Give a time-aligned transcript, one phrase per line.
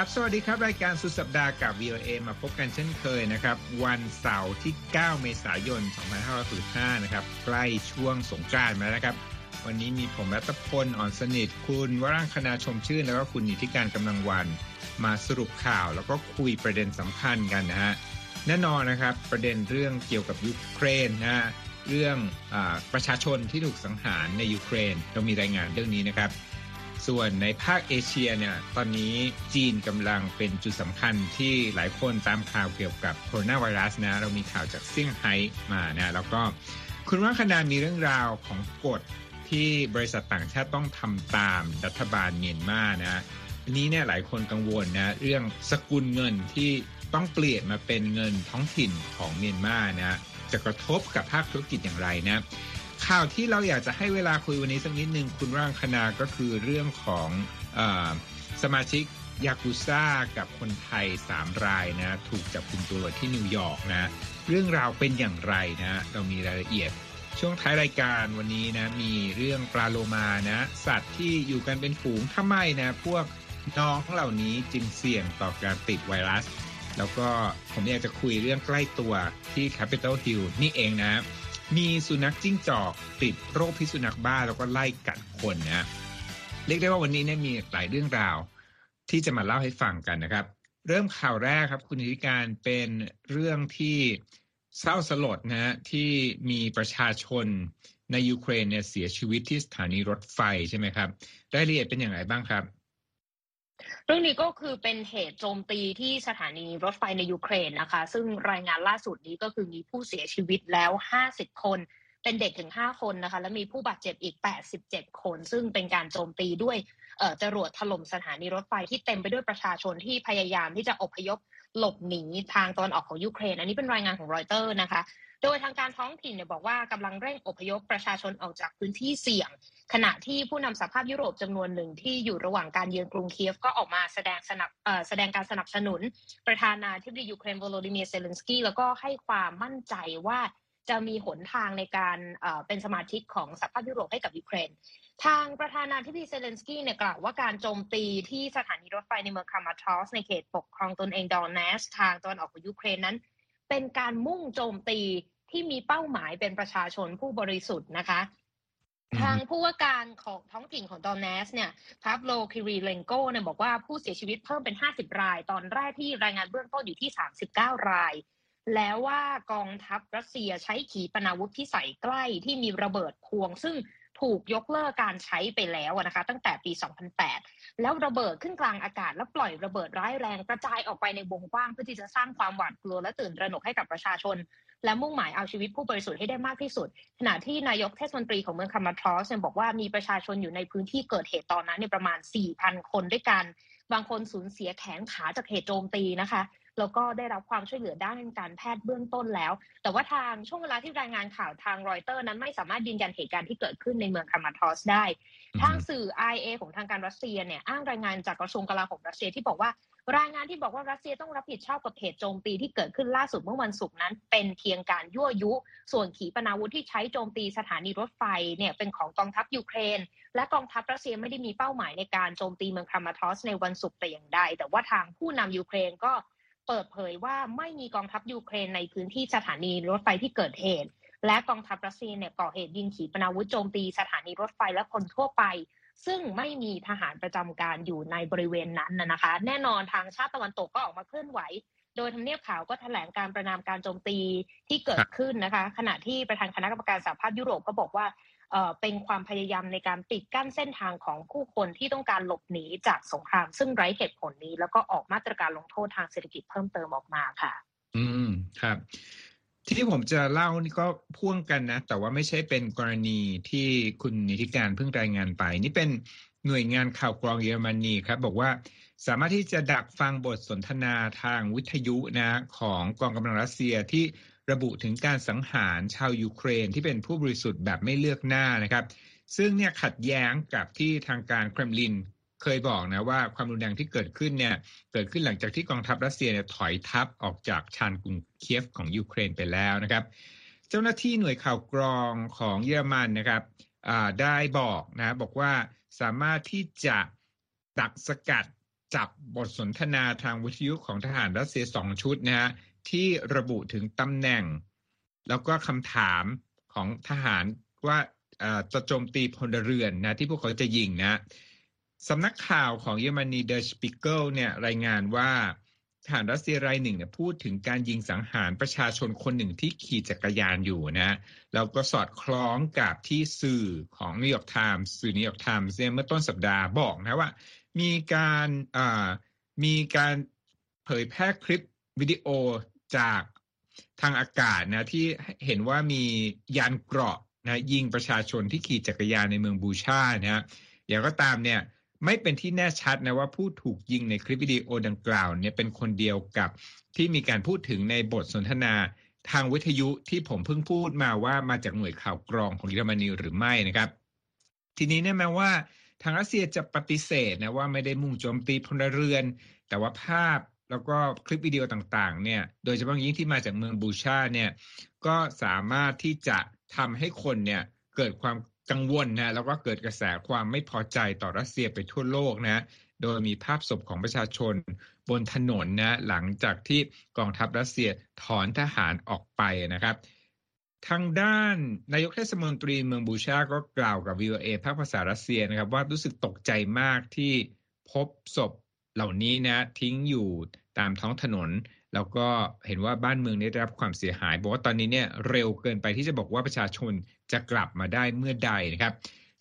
[0.00, 5.82] ครับ สวัสดีครับ รายการสุดสัปดาห์กับ VOA มาพบกันเช่นเคยนะครับ วันเสาร์ที่ 9 เมษายน
[6.42, 9.16] 2565นะครับ ใกล้ช่วงสงกรานต์มาแล้วครับ
[9.66, 14.46] วันนี้มีผมรัตพล อ่อนสนิท คุณวรังคณาชมชื่น แล้วก็คุณนิติการกำลังวัน
[15.04, 17.92] มาสรุปข่าวแล้วก็คุยประเด็นสำคัญกันนะฮะ
[18.46, 21.46] แน่นอนนะครับ ประเด็นเรื่องเกี่ยวกับยูเครนนะฮะ
[21.88, 22.16] เรื่อง
[22.54, 22.56] อ
[22.92, 26.30] ประชาชนที่ถูกสังหารในยูเครน เรามีรายงานเรื่องนี้นะครับ
[27.08, 29.14] ส่วนในภาคเอเชียเนี่ยตอนนี้
[29.54, 35.34] จีนกำลังเป็นจุดสำคัญที่หลายคนตามข่าวเกี่ยวกับโคโรนาไวรัสนะเรามีข่าวจากเซี่ยงไฮ้
[35.72, 36.40] มานะแล้วก็
[37.08, 39.00] คุณว่าคณามีเรื่องราวของกฎ
[39.48, 43.22] ที่บริษัทต่างชาติต้องทำตามรัฐบาลเมียนมานะ
[43.64, 46.70] อันนี้เนี่ยหลายคนกังวลนะเรื่องสกุลเงินที่
[47.14, 50.18] ต้องเปลี่ยนมาเป็นเงินท้องถิ่นของเมียนมานะ
[50.52, 52.38] จะกระทบกับภาคธุรกิจอย่างไรนะ
[53.08, 57.28] ข่าวที่เราอยากจะให้เวลาคุยวันนี้สักนิดหนึ่งคุณร่างคณาก็คือเรื่องของ
[57.78, 57.80] อ
[58.62, 59.04] สมาชิก
[59.46, 60.04] ยากุซ่า
[60.36, 64.08] กับคนไทย 3 รายนะถูกจับกุมตัวที่นิวยอร์กนะ
[64.48, 66.90] เรื่องราวเป็นอย่างไรนะเรามีรายละเอียด
[67.38, 73.24] ช่วงท้ายรายการวันนี้นะมีเรื่องปลาโลมานะสัตว์ที่อยู่กันเป็นฝูงทำไมนะพวก
[73.78, 76.44] น้องเหล่านี้จึงเสี่ยงต่อการติดไวรัส
[76.98, 77.28] แล้วก็
[77.72, 79.14] ผมอยากจะคุยเรื่องใกล้ตัว
[79.52, 81.12] ที่ Capitol Hill นี่เองนะ
[81.76, 85.86] มีสุนัขจิ้งจอกติดโรคพิษสุนัขบ้าแล้วก็ไล่กัดคนนะ
[86.66, 88.36] เรียกได้ว่าวันนี้เนี่ยมีหลายเรื่องราว
[89.10, 90.44] ที่จะมาเล่าให้ฟังกันนะครับ
[90.88, 92.88] เริ่มข่าวแรกครับ คุณธิการเป็น
[93.30, 93.98] เรื่องที่
[94.80, 96.10] เศร้าสลดนะฮะที่
[96.50, 97.46] มีประชาชน
[98.12, 101.08] ในยูเครนเนี่ยเสียชีวิตที่สถานีรถไฟใช่ไหมครับ
[101.54, 102.64] รายละเอียดเป็นอย่างไรบ้างครับ
[104.06, 110.90] เรื่องนี้ก็คือเป็นเหตุโจมตีที่สถานีรถไฟในยูเครนนะคะ ซึ่งรายงานล่าสุดนี้ก็คือมีผู้เสียชีวิตแล้ว
[111.26, 111.78] 50 คน
[112.22, 114.36] เป็นเด็กถึง 5 คนนะคะ และมีผู้บาดเจ็บอีก
[114.78, 116.76] 87 คน ซึ่งเป็นการโจมตีด้วย
[117.42, 121.38] จรวดถล่มสถานีรถไฟที่เต็มไปด้วยประชาชนที่พยายามที่จะอพยพ
[121.78, 122.22] หลบหนี
[122.54, 125.00] ทางตอนออกของยูเครน อันนี้เป็นรายงานของรอยเตอร์นะคะ
[125.42, 129.50] โดยทางการท้องถิ่นเนี่ยบอกว่ากำลังเร่งอพยพประชาชนออกจากพื้นที่เสี่ยง
[129.92, 134.70] ขณะที่ผู้นำสหภาพยุโรปจำนวนหนึ่งที่อยู่ระหว่างการเยือนกรุงเคียฟก็ออกมาแสดงสนับ
[135.08, 136.00] แสดงการสนับสนุน
[136.46, 139.94] ประธานาธิบดียูเครนโวโลดีเมียร์ เซเลนสกี้แล้วก็ให้ความมั่นใจ
[140.26, 140.40] ว่า
[140.90, 142.18] จะมีหนทางในการ
[142.66, 144.70] เป็นสมาชิกของสหภาพยุโรปให้กับยูเครน
[145.24, 153.16] ทางประธานาธิบดีเซเลนสกี้เนี่ยกล่าวว่าการโจมตีที่สถานีรถไฟในเมืองครามาทอสก์ในเขตปกครองตนเองดอนเนตสก์ ทางตะวันออกของยูเครนนั้น
[153.68, 155.00] เป็นการมุ่งโจมตี
[155.50, 158.20] ที่มีเป้าหมายเป็นประชาชนผู้บริสุทธิ์นะคะ
[159.20, 161.70] ทางผู้ว่าการของท้องถิ่นของดอนเนตสก์เนี่ย
[162.02, 167.10] พาบโลคิรีเลงโกเนี่ยบอกว่าผู้เสียชีวิตเพิ่มเป็น 50 ราย ตอนแรกที่รายงานเบื้องต้นอยู่ที่
[167.48, 168.14] 39 ราย
[168.74, 173.76] แล้วว่ากองทัพรัสเซียใช้ขีปนาวุธพิสัยใกล้ที่มีระเบิดพวง ซึ่ง
[174.20, 176.72] ถูกยกเลิกการใช้ไปแล้วนะคะตั้งแต่ปี
[177.26, 184.36] 2008 แล้วระเบิดขึ้นกลางอากาศ แล้วปล่อยระเบิดร้ายแรงกระจายออกไปในวงกว้างเพื่อที่จะสร้างความหวาดกลัวและตื่นระหนกให้กับประชาชน
[184.84, 192.18] และมุ่งหมายเอาชีวิตผู้บริสุทธิ์ให้ได้มากที่สุด ขณะที่นายกเทศมนตรีของเมืองครามาทอสก์เนี่ยบอกว่ามีประชาชนอยู่ในพื้นที่เกิดเหตุตอนนั้นเนี่ยประมาณ
[192.54, 193.44] 4,000 คนด้วยกัน
[193.92, 196.42] บางคนสูญเสียแขนขาจากเหตุโจมตีนะคะ
[196.78, 199.52] แล้วก็ได้รับความช่วยเหลือด้านการแพทย์เบื้องต้นแล้ว
[199.82, 205.04] แต่ว่าทางช่วงเวลาที่รายงานข่าวทางรอยเตอร์นั้นไม่สามารถยืนยันเหตุการณ์ที่เกิดขึ้นในเมืองครามาทอสก์ได้
[205.62, 209.70] ทางสื่อ RIA ของทางการรัสเซียเนี่ยอ้างรายงานจากกระทรวงกลาโหมรัสเซียที่บอกว่า
[210.18, 215.52] รายงานที่บอกว่ารัสเซียต้องรับผิดชอบกับเหตุโจมตีที่เกิดขึ้นล่าสุดเมื่อวันศุกร์นั้น เป็นเพียงการยั่วยุ
[215.92, 218.22] ส่วนขีปนาวุธที่ใช้โจมตีสถานีรถไฟ
[218.58, 220.00] เนี่ยเป็นของกองทัพยูเครน
[220.34, 226.12] และกองทัพรัสเซียไม่ได้มีเป้าหมายในการโจมตีเมืองครามาทอสก์ในวันศุกร์แต่อย่างใด แต่ว่าทางผู้นำยูเครนก็
[226.68, 230.90] เปิดเผยว่าไม่มีกองทัพยูเครนในพื้นที่สถานีรถไฟที่เกิดเหตุ
[231.26, 235.42] และกองทัพรัสเซียเนี่ยก่อเหตุยิงขีปนาวุธโจมตีสถานีรถไฟและคนทั่วไป
[236.06, 241.40] ซึ่งไม่มีทหารประจำการอยู่ในบริเวณนั้นนะคะ แน่นอนทางชาติตะวันตกก็ออกมาเคลื่อนไหว
[241.96, 244.18] โดยทำเนียบข่าวก็แถลงการประนามการโจมตี
[244.68, 248.06] ที่เกิดขึ้นนะคะ ขณะที่ประธานคณะกรรมการสหภาพยุโรปก็บอกว่า
[248.80, 257.52] เป็นความพยายามในการปิดกั้นเส้นทางของผู้คนที่ต้องการหลบหนีจากสงคราม ซึ่งไร้เหตุผลนี้ แล้วก็ออกมาตรการลงโทษทางเศรษฐกิจเพิ่มเติมออกมาค่ะ
[257.96, 258.28] อืม
[258.60, 258.76] ครับ
[259.76, 260.86] ที่ผมจะเล่านี่ก็
[261.16, 263.18] พ่วงกันนะ แต่ว่าไม่ใช่เป็นกรณี
[263.50, 263.66] ที่
[264.02, 265.88] คุณนิติการเพิ่งรายงานไป นี่เป็น
[266.46, 268.50] หน่วยงานข่าวกรองเยอรมนีครับ บอกว่า
[269.06, 274.04] สามารถที่จะดักฟังบทสนทนาทางวิทยุนะ ของกองกำลังรัสเซียที่
[274.50, 278.84] ระบุถึงการสังหารชาวยูเครนที่เป็นผู้บริสุทธิ์แบบไม่เลือกหน้านะครับ
[279.36, 281.94] ซึ่งเนี่ยขัดแย้งกับที่ทางการเครมลิน
[282.42, 284.54] เคยบอกนะว่าความรุนแรงที่เกิดขึ้นเนี่ย
[284.92, 290.04] เกิดขึ้นหลังจากที่กองทัพรัสเซียเนี่ยถอยทัพออกจากชานกรุงเคียฟของยูเครนไปแล้วนะครับ
[290.68, 293.42] เจ้าหน้าที่หน่วยข่าวกรองของเยอรมันนะครับ
[294.20, 295.52] ได้บอกนะบอกว่า
[296.00, 296.98] สามารถที่จะ
[297.78, 298.44] ดักสกัด
[298.94, 302.48] จับบทสนทนาทางวิทยุของทหารรัสเซียสองชุดนะฮะ
[302.90, 304.44] ที่ระบุถึงตำแหน่ง
[305.28, 306.24] แล้วก็คำถาม
[306.74, 307.44] ของทหาร
[307.86, 307.98] ว่า
[308.72, 311.18] จะโจมตีพลเรือนนะที่พวกเขาจะยิงนะ
[312.08, 315.30] สำนักข่าวของเยอรมนี Der Spiegel เนี่ยรายงานว่า
[316.04, 321.16] ทหารรัสเซียรายหนึ่งเนี่ยพูดถึงการยิงสังหารประชาชนคนหนึ่งที่ขี่จักรยานอยู่นะ
[321.54, 323.64] แล้วก็สอดคล้องกับที่สื่อ
[323.96, 327.30] ของ New York Times สื่อ New York Times เมื่อต้นสัปดาห์บอกนะว่า
[327.80, 328.48] มีการ
[329.64, 330.14] มีการ
[330.84, 331.62] เผยแพร่คลิป
[332.00, 332.26] วิดีโอ
[332.96, 333.22] จาก
[334.00, 335.04] ทางอากาศนะที่
[335.46, 336.02] เห็นว่ามี
[336.56, 340.42] ยานเกราะนะยิงประชาชนที่ขี่จักรยานในเมืองบูชานะฮะ
[340.86, 341.60] อย่างไรก็ตามเนี่ย
[342.04, 346.50] ไม่เป็นที่แน่ชัดนะว่าผู้ถูกยิงในคลิปวิดีโอดังกล่าวเนี่ยเป็นคนเดียวกับ
[346.96, 348.74] ที่มีการพูดถึงในบทสนทนา
[349.30, 353.88] ทางวิทยุที่ผมเพิ่งพูดมาว่ามาจากหน่วยข่าวกรองของเยอรมนีหรือไม่นะครับ
[354.78, 355.50] ทีนี้เนี่ยแม้ว่า
[356.02, 359.24] ทางรัสเซียจะปฏิเสธนะว่าไม่ได้มุ่งโจมตีพลเรือน
[359.68, 360.38] แต่ว่าภาพ
[360.70, 364.50] แล้วก็คลิปวิดีโอต่างๆ เนี่ย โดยเฉพาะยิ่งที่มาจากเมืองบูชาเนี่ย
[365.06, 366.38] ก็สามารถที่จะ
[366.76, 367.62] ทำให้คนเนี่ย
[367.96, 368.36] เกิดความ
[368.70, 372.62] กังวลนะ แล้วก็เกิดกระแสความไม่พอใจต่อรัสเซียไปทั่วโลกนะ
[373.02, 374.54] โดยมีภาพศพของประชาชน
[375.10, 376.80] บนถนนนะ หลังจากที่
[377.18, 377.90] กองทัพรัสเซีย
[378.22, 379.42] ถอนทหารออกไป
[379.74, 379.96] นะครับ
[380.88, 381.56] ทางด้าน
[381.92, 386.50] นายกเทศมนตรีเมืองบูชาก็กล่าวกับ VOA ภาคภาษารัสเซียนะครับว่ารู้สึกตกใจ
[386.80, 387.32] มากที่
[387.90, 388.52] พบศพ
[388.98, 390.28] เหล่านี้นะทิ้งอยู่
[390.78, 391.50] ตามท้องถนน
[391.94, 392.26] แล้วก็
[392.66, 396.92] เห็นว่าบ้านเมืองได้รับความเสียหาย บอกว่าตอนนี้เนี่ยเร็วเกินไปที่จะบอกว่าประชาชน
[397.32, 398.92] จะกลับมาได้เมื่อใดนะครับ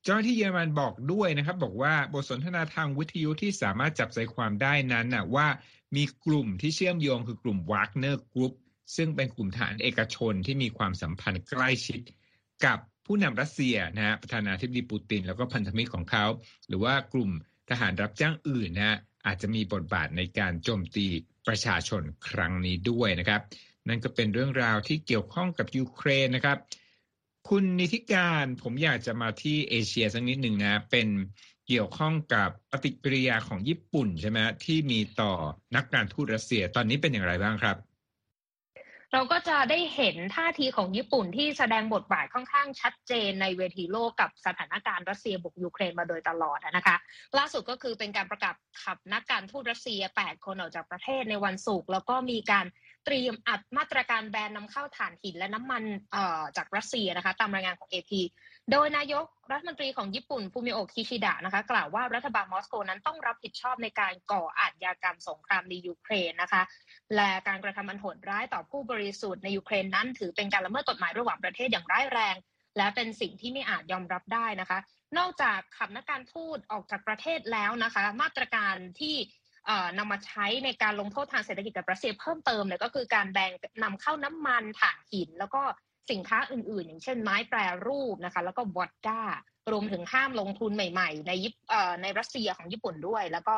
[0.07, 5.47] เจ้าหน้าที่เยอรมันบอกด้วยนะครับ บอกว่าบทสนทนาทางวิทยุที่สามารถจับใจความได้นั้นนะว่า
[5.95, 8.53] มีกลุ่มที่เชื่อมโยงคือกลุ่ม Wagner Group
[8.95, 12.01] ซึ่งเป็นกลุ่มทหารเอกชนที่มีความสัมพันธ์ใกล้ชิด
[12.65, 16.25] กับผู้นำรัสเซียนะฮะประธานาธิบดีปูติน แล้วก็พันธมิตรของเขา
[16.67, 17.31] หรือว่ากลุ่ม
[17.69, 21.05] ทหารรับจ้างอื่นนะฮะ อาจจะมีบทบาทในการโจมตี
[21.47, 23.41] ประชาชนครั้งนี้ด้วยนะครับ
[23.87, 26.57] นั่นก็เป็นเรื่องราวที่เกี่ยวข้องกับยูเครนนะครับ
[27.49, 31.07] คุณนิติการผมอยากจะมาที่เอเชียสักนิดหนึ่งนะเป็น
[31.67, 35.33] เกี่ยวข้องกับปฏิกิริยาของญี่ปุ่นใช่ไหมที่มีต่อ
[35.75, 37.77] นักการทูตรัสเซียตอนนี้เป็นอย่างไรบ้างครับ
[39.13, 46.95] เราก็จะได้เห็นท่าทีของญี่ปุ่นที่แสดงบทบาทค่อนข้างชัดเจนในเวทีโลกกับสถานการณ์รัสเซียบุกยูเครนมาโดยตลอดนะคะ
[47.37, 52.65] ล่าสุดก็คือเป็นการประกาศขับนักการทูตรัสเซีย 8 คนออกจากประเทศในวันศุกร์แล้วก็มีการ
[53.05, 55.83] เตรียมอัดมาตรการแบนนำเข้าถ่านหินและน้ำมัน
[56.57, 58.11] จากรัสเซียนะคะ ตามรายงานของ AP
[58.71, 66.61] โดยนายกรัฐมนตรีของญี่ปุ่นฟูมิโอะคิชิดะนะคะ กล่าวว่ารัฐบาลมอสโกนั้นต้องรับผิดชอบในการก่ออาชญากรรมสงครามในยูเครนนะคะ
[67.15, 72.35] และการกระทำอันโหดร้ายต่อผู้บริสุทธิ์ในยูเครนนั้นถือเป็นการละเมิดกฎหมายระหว่างประเทศอย่างร้ายแรง
[72.77, 74.79] และเป็นสิ่งที่ไม่อาจยอมรับได้นะคะ
[75.17, 79.15] นอกจากขับนักการทูตออกจากประเทศแล้วนะคะ มาตรการที่
[79.97, 83.51] นำมาใช้ในการลงโทษทางเศรษฐกิจกับรัสเซียเพิ่มเติมเนี่ยก็คือการแบ่ง
[83.83, 85.61] นำเข้าน้ำมันถ่านหิน แล้วก็
[86.11, 89.21] สินค้าอื่นๆ อย่างเช่นไม้แปรรูปนะคะ แล้วก็วอดก้า
[89.71, 91.53] รวมถึงห้ามลงทุนใหม่ๆ ในยิป
[92.01, 93.55] ในรัสเซียของญี่ปุ่นด้วย แล้วก็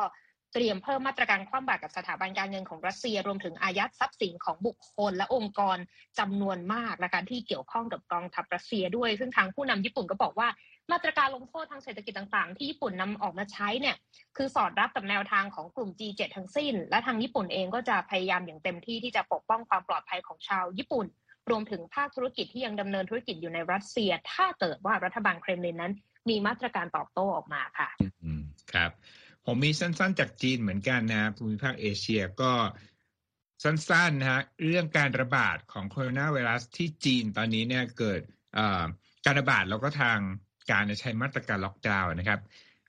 [0.54, 5.78] เตรียมเพิ่มมาตรการคว่ำบาตรกับสถาบันการเงินของรัสเซีย รวมถึงอายัดทรัพย์สินของบุคคลและองค์กร
[6.18, 10.48] จำนวนมากนะคะที่เกี่ยวข้องกับกองทัพรัสเซียด้วย ซึ่งทางผู้นำญี่ปุ่นก็บอกว่า
[10.92, 13.96] มาตรการลงโทษทางเศรษฐกิจต่างๆ ที่ญี่ปุ่นนำออกมาใช้เนี่ย
[14.36, 21.06] คือสอดรับกับแนวทางของกลุ่ม G7 ทั้งสิ้น และทางญี่ปุ่นเองก็จะพยายามอย่างเต็มที่ที่จะปกป้องความปลอดภัยของชาวญี่ปุ่น
[21.50, 25.92] รวมถึงภาคธุรกิจที่ยังดำเนินธุรกิจอยู่ในรัสเซีย ถ้าเกิดว่ารัฐบาลเครมลินนั้น
[26.28, 27.88] มีมาตรการตอบโต้ออกมาค่ะ
[28.24, 28.42] อืม
[28.72, 28.90] ครับ
[29.46, 32.52] ผมมีสั้นๆ จากจีนเหมือนกันนะภูมิภาคเอเชียก็
[33.64, 38.20] สั้นๆนะฮะเรื่องการระบาดของโคโรนาไวรัสที่จีนตอนนี้เนี่ยเกิด
[39.26, 40.18] การระบาดแล้วก็ทาง
[40.70, 42.40] การใช้มาตรการล็อกดาวน์นะครับ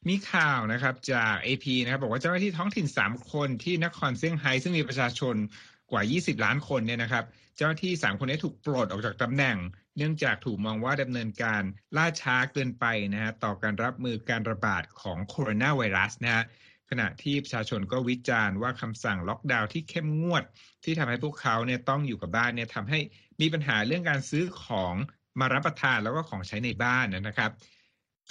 [0.08, 5.36] มีข่าวนะครับจาก AP นะครับบอกว่าเจ้าหน้าที่ท้องถิ่น 3 คนที่นครเซี่ยงไฮ้ซึ่งมีประชาชน
[5.92, 7.26] กว่า 20 ล้านคนเนี่ยนะครับ
[7.62, 9.58] จ้าหน้าที่3คนนี้ถูกปลดออกจากตำแหน่ง
[9.98, 11.64] เนื่องจากถูกมองว่าดำเนินการ
[11.98, 16.44] ล่าช้าเกินไปนะฮะต่อการรับมือการระบาดของโคโรนาไวรัสนะฮะ
[16.90, 20.44] ขณะที่ประชาชนก็วิจารณ์ว่าคำสั่งล็อกดาวน์ที่เข้มงวด
[20.84, 23.00] ที่ทำให้พวกเขาเนี่ยต้องอยู่กับบ้านเนี่ยทำให้
[23.42, 24.96] มีปัญหาเรื่องการซื้อของ
[25.40, 27.52] มารับประทานแล้วก็ของใช้ในบ้านนะครับ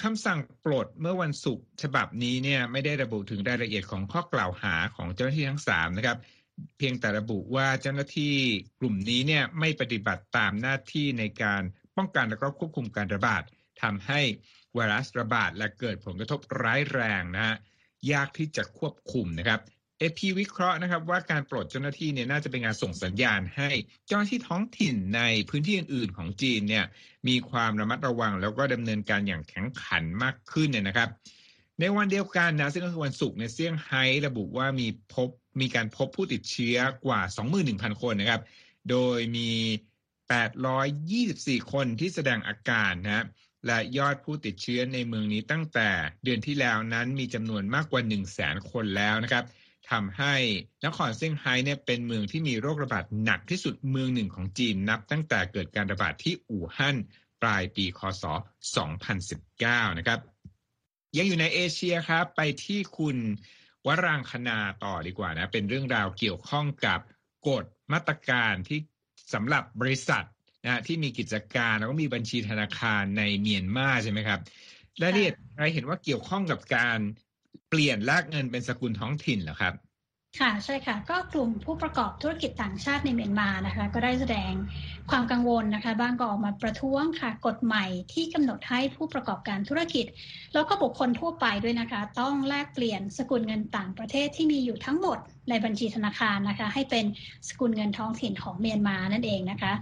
[0.02, 6.18] คำสั่งปลดเมื่อวันศุกร์ฉบับนี้เนี่ยไม่ได้ระบุถึงรายละเอียดของข้อกล่าวหาของเจ้าหน้าที่ทั้งสามนะครับ
[6.78, 8.34] เพียงแต่ระบุว่าเจ้าหน้าที่
[8.80, 11.62] กลุ่มนี้เนี่ยไม่ปฏิบัติตามหน้าที่ในการ
[11.96, 13.42] ป้องกันและก็ควบคุมการระบาด
[13.82, 14.20] ทำให้
[14.74, 17.56] ไวรัสระบาดและเกิดผลกระทบร้ายแรงนะฮะ
[18.12, 19.60] ยากที่จะควบคุมนะครับ
[19.98, 23.70] เอพีวิเคราะห์นะครับว่าการปลดเจ้าหน้าที่เนี่ยน่าจะเป็นการส่งสัญญาณให้
[24.06, 26.84] เจ้าหน้าที่ท้องถิ่นในพื้นที่อื่น ๆ ของจีนเนี่ย
[27.28, 31.08] มีความระมัดระวัง แล้วก็ดำเนินการอย่างแข็งขันมากขึ้นเนี่ยนะครับ
[31.80, 35.28] ในวันเดียวกันนะซึ่งก็คือวันศุกร์ในเซี่ยงไฮ้ระบุว่ามีพบ
[35.60, 37.20] มีการพบผู้ติดเชื้อกว่า
[37.62, 38.42] 21,000 คนนะครับ
[38.90, 39.50] โดยมี
[40.80, 43.26] 824 คนที่แสดงอาการนะ
[43.66, 45.90] และยอดผู้ติดเชื้อในเมืองนี้ตั้งแต่
[46.24, 49.44] เดือนที่แล้วนั้นมีจำนวนมากกว่า 1 0 0 0 0แสนคนแล้วนะครับ
[49.90, 50.34] ทำให้
[50.86, 56.96] นครเซี่ยงไฮ้เนี่ยเป็นเมืองที่มีโรคระบาดหนักที่สุดเมืองหนึ่งของจีนนับตั้งแต่เกิดการระบาดที่อู่ฮั่น
[57.42, 58.24] ปลายปีคศ
[59.10, 60.18] 2019 นะครับ
[61.16, 63.16] ยังอยู่ในเอเชียครับ ไปที่คุณ
[63.86, 67.00] วรางคณาต่อดีกว่านะ เป็นเรื่องราวเกี่ยวข้องกับ
[67.48, 68.78] กฎมาตรการที่
[69.34, 70.24] สำหรับบริษัท
[70.64, 74.40] นะที่มีกิจการแล้วก็มีบัญชีธนาคารในเมียนมาใช่ไหมครับ
[75.02, 76.98] รายละเอียดใครเห็นว่าเกี่ยวข้องกับการ
[77.68, 79.74] เปลี่ยนลากเงินเป็นสกุลท้องถิ่นเหรอครับ
[80.38, 84.52] ค่ะใช่ค่ะ ก็กลุ่มผู้ประกอบธุรกิจต่างชาติในเมียนมานะคะ ก็ได้แสดง
[85.10, 90.06] ความกังวลนะคะบ้างก็ออกมาประท้วงค่ะ กฎใหม่ที่กำหนดให้ผู้ประกอบการธุรกิจ
[90.54, 95.18] แล้วก็บุคคลทั่วไปด้วยนะคะ ต้องแลกเปลี่ยนสกุลเงินต่างประเทศที่มีอยู่ทั้งหมด
[95.48, 97.04] ในบัญชีธนาคารนะคะ ให้เป็น
[97.48, 99.72] สกุลเงินท้องถิ่นของเมียนมานั่นเองนะคะ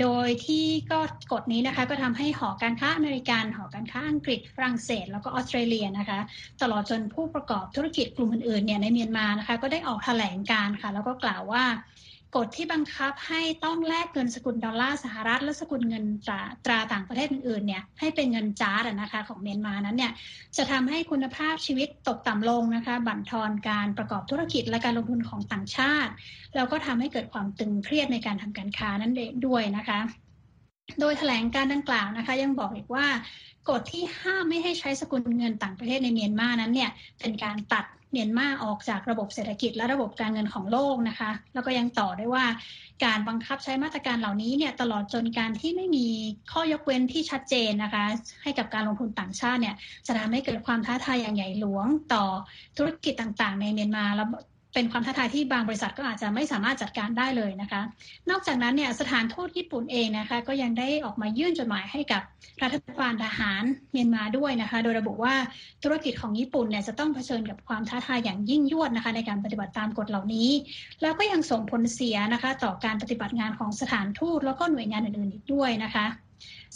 [0.00, 0.98] โดยที่ก็
[1.32, 6.18] กฎนี้นะคะก็ทำให้หอการค้าอเมริกัน หอการค้าอังกฤษฝรั่งเศส แล้วก็ออสเตรเลียนะคะ
[6.62, 11.64] ตลอดจนผู้ประกอบธุรกิจกลุ่มอื่นๆเนี่ยในเมียนมานะคะ ก็ได้ออกแถลงการณ์ค่ะ แล้วก็กล่าวว่า
[12.34, 20.12] กฎที่บังคับให้ต้องแลกเงินสกุลดอลลาร์สหรัฐ และสกุลเงินตราตราต่างประเทศอื่นๆเนี่ยให้เป็นเงินจ๊าดนะคะของเมียนมานั้นเนี่ย
[20.56, 26.12] จะทำให้คุณภาพชีวิตตกต่ำลงนะคะบั่นทอนการประกอบธุรกิจและการลงทุนของต่างชาติ
[26.54, 29.98] แล้วก็ทำให้เกิดความตึงเครียดในการทำการค้านั้นเองด้วยนะคะ
[31.00, 33.06] โดยแถลงการดังกล่าวนะคะ ยังบอกอีกว่า
[33.68, 36.90] กฎที่ห้ามไม่ให้ใช้สกุลเงินต่างประเทศในเมียนมานั้นเนี่ย
[37.20, 37.84] เป็นการตัด
[38.16, 42.44] มียนมาออกจากระบบเศรษฐกิจและระบบการเงินของโลกนะคะ แล้วก็ยังต่อได้ว่า
[43.04, 46.06] การบังคับใช้มาตรการเหล่านี้เนี่ยตลอดจนการที่ไม่มี
[46.52, 48.04] ข้อยกเว้นที่ชัดเจนนะคะ
[48.42, 52.24] ให้กับการลงทุนต่างชาติเนี่ยจะทำให้เกิดความท้าทายอย่างใหญ่หลวงต่อ
[52.78, 54.28] ธุรกิจต่างๆ ในเมียนมาแล้ว
[54.76, 57.80] เป็นความท้าทายที่บางบริษัทก็อาจจะไม่สามารถจัดการได้เลยนะคะ
[58.30, 62.22] นอกจากนั้นเนี่ยสถานทูตญี่ปุ่นเองนะคะก็ยังได้ออกมายื่นจดหมายให้กับ
[62.62, 65.34] รัฐบาลทหารเมียนมาด้วยนะคะ โดยระบุว่า
[65.82, 70.50] ธุรกิจของญี่ปุ่นเนี่ยจะต้องเผชิญกับความท้าทายอย่างยิ่งยวดนะคะ ในการปฏิบัติตามกฎเหล่านี้
[71.02, 76.06] แล้วก็ยังส่งผลเสียนะคะ ต่อการปฏิบัติงานของสถานทูตแล้วก็หน่วยงานอื่นๆอีกด้วยนะคะ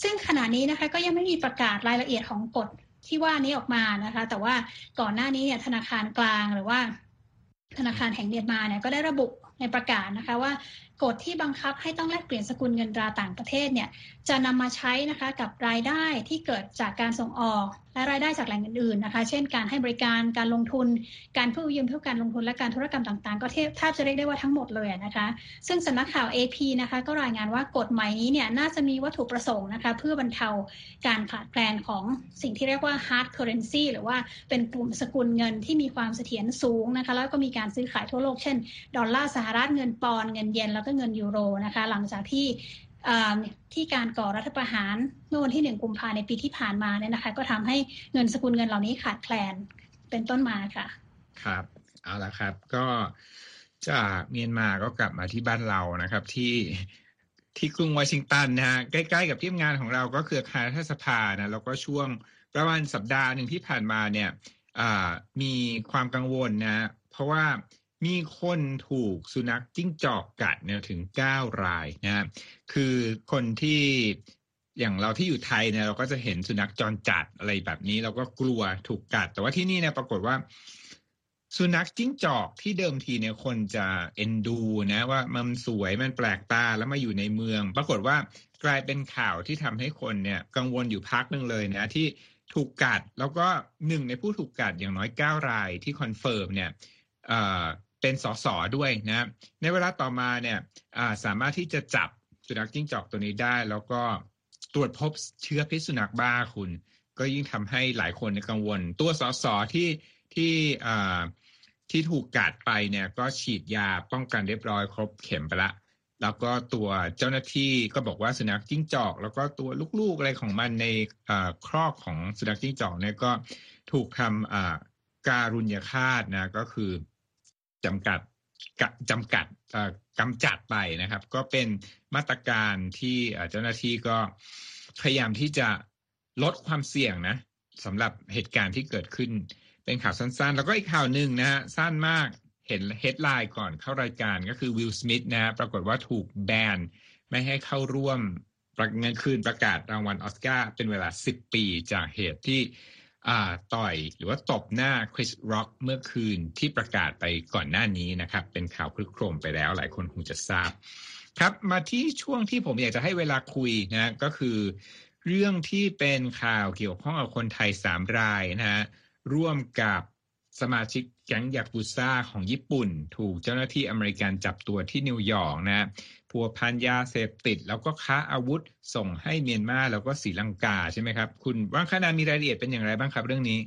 [0.03, 2.69] ซึ่งขณะนี้นะคะก็ยังไม่มีประกาศรายละเอียดของกฎ
[3.07, 4.55] ที่ว่านี้ออกมานะคะ แต่ว่า
[5.01, 6.81] ก่อนหน้านี้เนี่ยธนาคารกลางหรือว่า
[7.79, 9.27] ธนาคารแห่งเมียนมาเนี่ยก็ได้ระบุ
[9.61, 10.53] ในประกาศนะคะว่า
[11.03, 13.89] กฎที่บังคับให้ต้องแลกเปลี่ยนสกุลเงินตราต่างประเทศเนี่ย
[14.29, 20.87] จะนำมาใช้นะคะกับรายได้ที่เกิดจากการส่งออก และรายได้จากแหล่งอื่นๆนะคะเช่น การให้บริการการลงทุน
[21.39, 25.27] การผู้ยืมเพื่อการลงทุนและการธุรกรรมต่างๆ ก็แทบจะเรียกได้ว่าทั้งหมดเลยนะคะ
[25.67, 30.49] ซึ่งสำนักข่าว AP นะคะก็รายงานว่ากฎใหม่นี้เนี่ยน่าจะมีวัตถุประสงค์นะคะเพื่อบรรเทา
[31.07, 32.05] การขาดแคลนของ
[32.43, 34.17] สิ่งที่เรียกว่า hard currency หรือว่า
[34.49, 38.57] เป็นกลุ่มสกุลเงินที่มีความเสถียรสูงนะคะแล้วก็มีการซื้อขายทั่วโลกเช่น
[38.97, 42.47] ดอลลาร์สหรัฐเงินปอนเงินเยนแล้วก็เงินยูโรนะคะหลังจากที่
[43.73, 44.97] ที่การก่อรัฐประหาร
[45.29, 47.77] เมื่อวันที่หนึ่งกุมภาในปีที่ผ่านมาเนี่ยนะคะ ก็ทำให้
[48.13, 49.55] เงินสกุลเงินเหล่านี้ขาดแคลน
[50.11, 50.87] เป็นต้นมาค่ะ
[51.43, 51.65] ครับ
[52.03, 52.87] เอาละครับ ก็
[53.89, 56.55] จากเมียนมาก็กลับมาที่บ้านเรานะครับ ที่
[57.57, 62.09] ที่กรุงวอชิงตันนะฮะใกล้ๆกับที่งานของเราก็คือคารัฐสภานะแล้วก็ช่วง
[62.55, 64.29] ประมาณสัปดาห์หนึ่งที่ผ่านมาเนี่ย
[65.43, 65.55] มี
[65.93, 67.45] ความกังวลนะเพราะว่า
[68.07, 72.27] มีคนถูกสุนัขจิ้งจอกกัดเนี่ยถึงเก้ารายนะครับ
[72.73, 72.95] คือ
[73.33, 73.83] คนที่
[74.79, 80.35] อย่างเราที่อยู่ไทยเนี่ยเราก็จะเห็นสุนัขจรจัดอะไรแบบนี้ เราก็กลัวถูกกัด แต่ว่าที่นี่เนี่ยปรากฏว่า
[81.57, 84.59] สุนัขจิ้งจอกที่เดิมทีเนี่ยคนจะเอ็นดู
[84.93, 88.17] นะว่ามันสวยมันแปลกตาแล้วมาอยู่ในเมือง ปรากฏว่า
[88.65, 92.07] กลายเป็นข่าวที่ทำให้คนเนี่ยกังวลอยู่พักหนึ่งเลยนะที่
[92.55, 93.47] ถูกกัด แล้วก็
[93.89, 96.71] หนึ่งในผู้ถูกกัดอย่างน้อยเก้ารายที่ confirm เนี่ย
[98.01, 99.27] เป็นสสด้วยนะ
[99.61, 100.59] ในเวลาต่อมาเนี่ย
[101.25, 102.09] สามารถที่จะจับ
[102.47, 104.03] สุนัขจิ้งจอกตัวนี้ได้ แล้วก็
[104.75, 106.71] ตรวจพบเชื้อพิษสุนัขบ้าคุณ
[107.19, 109.89] ก็ยิ่งทำให้หลายคนกังวล ตัวสสที่
[110.35, 110.55] ที่
[111.91, 115.71] ที่ถูกกัดไปเนี่ยก็ฉีดยาป้องกันเรียบร้อยครบเข็มไปละ
[116.23, 116.89] แล้วก็ตัว
[117.19, 120.87] เจ้าหน้าที่ก็บอกว่าสุนัขจิ้งจอก แล้วก็ตัวลูกๆอะไรของมันใน
[121.67, 123.31] ครอกของสุนัขจิ้งจอกเนี่ยก็
[123.93, 126.91] ถูกทำการุญยฆาตนะก็คือ
[127.85, 128.21] จำกัด
[129.11, 129.47] จำกัด
[130.19, 131.69] กำจัดไปนะครับ ก็เป็น
[132.15, 133.19] มาตรการที่
[133.51, 134.17] เจ้าหน้าที่ก็
[135.01, 135.69] พยายามที่จะ
[136.43, 137.37] ลดความเสี่ยงนะ
[137.85, 139.31] สำหรับเหตุการณ์ที่เกิดขึ้น
[139.85, 142.29] เป็นข่าวสั้นๆ แล้วก็อีกข่าวหนึ่งนะฮะสั้นมาก
[142.69, 146.79] เห็นเฮดไลน์ก่อนเข้ารายการก็คือวิลสมิธนะปรากฏว่าถูกแบน
[147.31, 148.21] ไม่ให้เข้าร่วม
[148.77, 152.61] ประเงินคืนประกาศรางวัลออสการ์เป็นเวลา 10 ปีจากเหตุที่
[153.75, 157.25] ต่อยหรือว่าตบหน้าคริสร็อกเมื่อคืนที่ประกาศไป
[157.55, 160.71] ก่อนหน้านี้นะครับ เป็นข่าวคลึกโครมไปแล้วหลายคนคงจะทราบ
[161.39, 164.59] ครับมาที่ช่วงที่ผมอยากจะให้เวลาคุยนะก็คือ
[165.27, 168.83] เรื่องที่เป็นข่าวเกี่ยวข้องกับคนไทยสามรายนะฮะ
[169.33, 170.03] ร่วมกับ
[170.61, 175.87] สมาชิกแก๊งยากุซ่าของญี่ปุ่น ถูกเจ้าหน้าที่อเมริกันจับตัวที่นิวยอร์กนะ
[176.31, 178.61] พัวพันยาเสพติด แล้วก็ค้าอาวุธ
[178.95, 183.59] ส่งให้เมียนมาแล้วก็ศรีลังกาใช่ไหมครับ คุณว่างคณามีรายละเอียดเป็นอย่างไรบ้างครับเรื่องนี้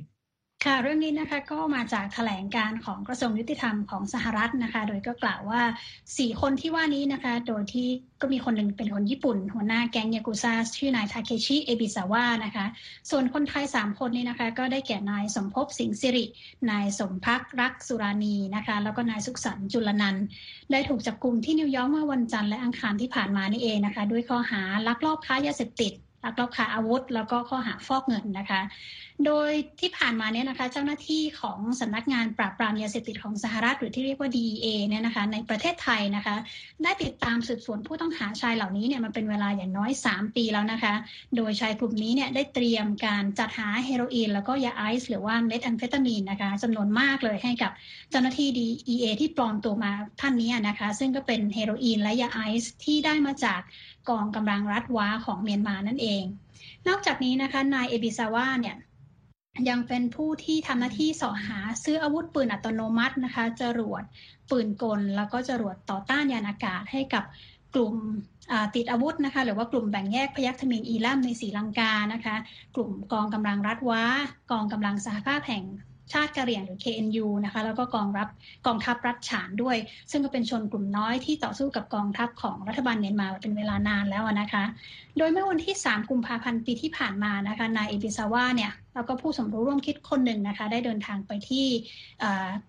[0.68, 5.62] ค่ะเรื่องนี้นะคะก็มาจากแถลงการของกระทรวงยุติธรรมของสหรัฐนะคะ โดยก็กล่าวว่า
[6.02, 7.88] 4 คนที่ว่านี้นะคะ โดยที่
[8.20, 12.66] ก็มีคนหนึ่งเป็นคนญี่ปุ่น หัวหน้าแก๊งยากุซ่าชื่อนายทาเคชิเอบิซาวะนะคะ
[13.10, 16.24] ส่วนคนไทย 3 คนนี้นะคะ ก็ได้แก่นายสมภพสิงห์สิริ
[16.70, 20.16] นายสมพักรักสุรานีนะคะ แล้วก็นายสุขสันต์จุลนัน
[20.72, 25.94] ได้ถูกจับกลุ่มที่นิวยอร์กเมื่อวันจันทร์และอังคารที่ผ่านมานี่เองนะคะ ด้วยข้อหาลักลอบค้ายาเสพติด
[26.24, 28.60] ลักลอบค้าอาวุธ แล้วก็ข้อหาฟอกเงินนะคะ
[29.26, 29.50] โดย
[29.80, 36.36] ที่ผ่านมาเนี่ยนะคะ เจ้าหน้าที่ของสำนักงานปราบปรามยาเสพติดของสหรัฐหรือที่เรียกว่า DEA เนี่ยนะคะ ในประเทศไทยนะคะ
[36.82, 40.94] ได้ติดตามสืบสวนผู้ต้องหาชายเหล่านี้เนี่ยมาเป็นเวลาอย่างน้อย 3 ปีแล้วนะคะ
[41.36, 47.72] โดยชายกลุ่มนี้เนี่ยได้เตรียมการจัดหาเฮโรอีนแล้วก็ยาไอซ์หรือว่าเมทแอมเฟตามีนนะคะจำนวนมากเลยให้กับ
[48.10, 53.60] เจ้าหน้าที่ DEA ที่ปลอมตัวมาท่านนี้นะคะ ซึ่งก็เป็นเฮโรอีนและยาไอซ์ที่ได้มาจาก
[54.08, 56.24] กองกำลังรัฐว้าของเมียนมานั่นเอง
[56.88, 58.76] นอกจากนี้นะคะนายเอบิซาวาเนี่ย
[59.68, 64.02] ยังเป็นผู้ที่ทำหน้าที่เสาะหาซื้ออาวุธปืนอัตโนมัตินะคะจรวด
[64.50, 67.24] ปืนกล แล้วก็จรวดต่อต้านยานอากาศให้กับ
[67.74, 67.94] กลุ่ม
[68.74, 72.36] ติดอาวุธนะคะหรือว่ากลุ่มแบ่งแยกพยัคฆ์ทมิฬอีแลมในศรีลังกานะคะ
[72.74, 74.02] กลุ่มกองกำลังรัฐว้า
[74.50, 75.64] กองกำลังสหภาพแห่ง
[76.12, 78.28] ชาติกะเหรี่ยงหรือ KNU นะคะแล้วก็กองรับ
[78.66, 79.76] กองทัพรัฐฉานด้วย
[80.10, 84.64] ซึ่งก็เป็นชนกลุ่มน้อยที่ต่อสู้กับกองทัพของรัฐบาลเมียนมาเป็นเวลานานแล้วนะคะ
[85.18, 91.66] โดยเมื่อวันที่ 3 กุมภาพันธ์ปีที่ผ่านมานะคะนายเอบิซาวาเนี่ยแล้วก็ผู้สมรู้ร่วมคิดคนหนึ่งนะคะ ได้เดินทางไปที่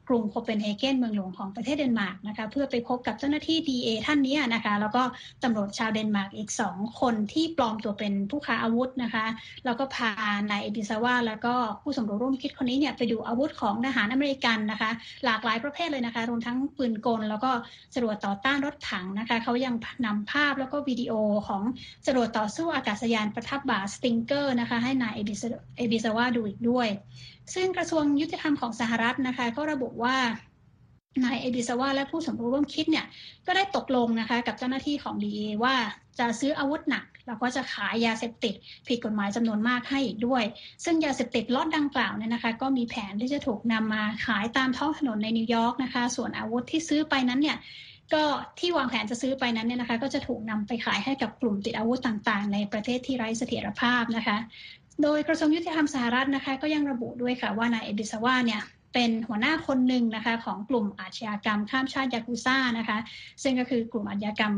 [0.07, 5.03] กรุงโคเปนเฮเกนเมืองหลวงของประเทศเดนมาร์กนะคะ เพื่อไปพบกับเจ้าหน้าที่ DEA ท่านนี้นะคะ แล้วก็
[5.43, 9.25] ตำรวจชาวเดนมาร์กอีก 2 คนที่ปลอมตัวเป็นผู้ค้าอาวุธนะคะ
[9.65, 10.11] แล้วก็พา
[10.49, 14.91] นายเอบิซาวาแล้วก็ผู้สมรู้ร่วมคิดคนนี้เนี่ยไปดูอาวุธของทหารอเมริกันนะคะ
[15.25, 17.51] หลากหลายประเภทเลยนะคะ รวมทั้งปืนกล แล้วก็
[17.95, 21.13] จรวดต่อต้านรถถังนะคะเขายังนำภาพแล้วก็วิดีโอ
[21.47, 21.61] ของ
[22.07, 25.19] จรวดต่อสู้อากาศยานประทับบ่า Stinger นะคะให้นายเอ
[25.91, 26.87] บิซาวาดูอีกด้วย
[27.53, 30.17] ซึ่งกระทรวงยุติธรรมของสหรัฐนะคะก็ระบุว่า
[31.23, 33.05] นายเอบิซาวาและผู้สมรู้ร่วมคิดเนี่ย
[33.45, 35.75] ก็ได้ตกลงนะคะกับเจ้าหน้าที่ของ DEA ว่า
[36.19, 38.53] จะซื้ออาวุธหนัก แล้วก็จะขายยาเสพติด
[38.87, 40.43] ผิดกฎหมายจำนวนมากให้อีกด้วย
[40.83, 47.57] ซึ่งยาเสพติดล็อตดังกล่าวเนี่ยนะคะ ก็มีแผนที่จะถูกนำมาขายตามท้องถนนในนิวยอร์กนะคะ ส่วนอาวุธที่ซื้อไปนั้นเนี่ย
[48.13, 48.23] ก็
[48.59, 54.37] ที่วางแผนจะซื้อไปนั้นเนี่ยนะคะก็จะถูกนำไปขายให้กับกลุ่มติดอาวุธต่างๆ ในประเทศที่ไร้เสถียรภาพนะคะ
[55.03, 58.61] โดยกระทรวงยุติธรรมสหรัฐนะคะ ก็ยังระบุด้วยค่ะว่านายเอบิซาวาเนี่ย
[58.93, 62.97] เป็นหัวหน้าคนหนึ่งนะคะของกลุ่มอาชญากรรมข้ามชาติยากุซ่านะคะ
[63.43, 64.53] ซึ่งก็คือกลุ่มอาชญากรรม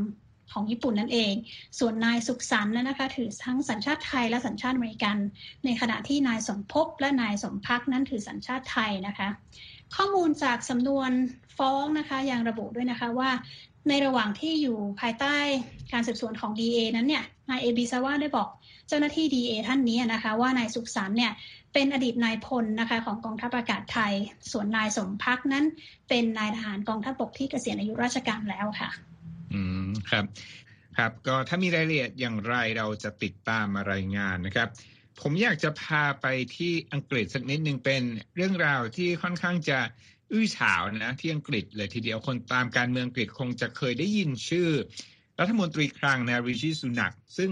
[0.54, 1.34] ของญี่ปุ่นนั่นเอง
[1.80, 5.18] ส่วนนายสุขสันต์นะคะ ถือทั้งสัญชาติไทยและสัญชาติอเมริกัน
[5.66, 9.30] ในขณะที่นายสมภพและนายสมพักนั้นถือสัญชาติไทยนะคะ
[9.96, 11.12] ข้อมูลจากสำนวน
[11.58, 13.30] ฟ้องนะคะยังระบุด้วยนะคะว่า
[13.90, 15.36] ในระหว่างที่อยู่ภายใต้
[15.94, 18.48] การสืบสวนของ DA นั้นเนี่ยนายเอบิซาวาได้บอก
[18.88, 21.32] เจ้าหน้าที่ DA ท่านนี้นะคะ ว่านายสุขสันต์เนี่ย
[21.74, 24.14] เป็นอดีตนายพลนะคะของกองทัพอากาศไทย
[24.52, 25.66] ส่วนนายสมพักนั้น
[26.10, 28.90] เป็นนายทหารกองทัพบกที่เกษียณอายุราชการแล้วค่ะ
[29.54, 30.26] อืมครับ
[30.98, 34.70] ครับ ก็ถ้ามีรายละเอียดอย่างไรเราจะติดตามมารายงานนะครับ
[35.22, 36.26] ผมอยากจะพาไป
[36.56, 38.04] ที่อังกฤษสักนิดหนึ่งเป็น
[38.36, 39.80] เรื่องราวที่ค่อนข้างจะ
[40.32, 44.70] อื้อฉาวนะที่อังกฤษเลยทีเดียวคนตามการเมืองอังกฤษคงจะเคยได้ยินชื่อ
[45.40, 47.52] รัฐมนตรีคลังนะริชิสุนักซึ่ง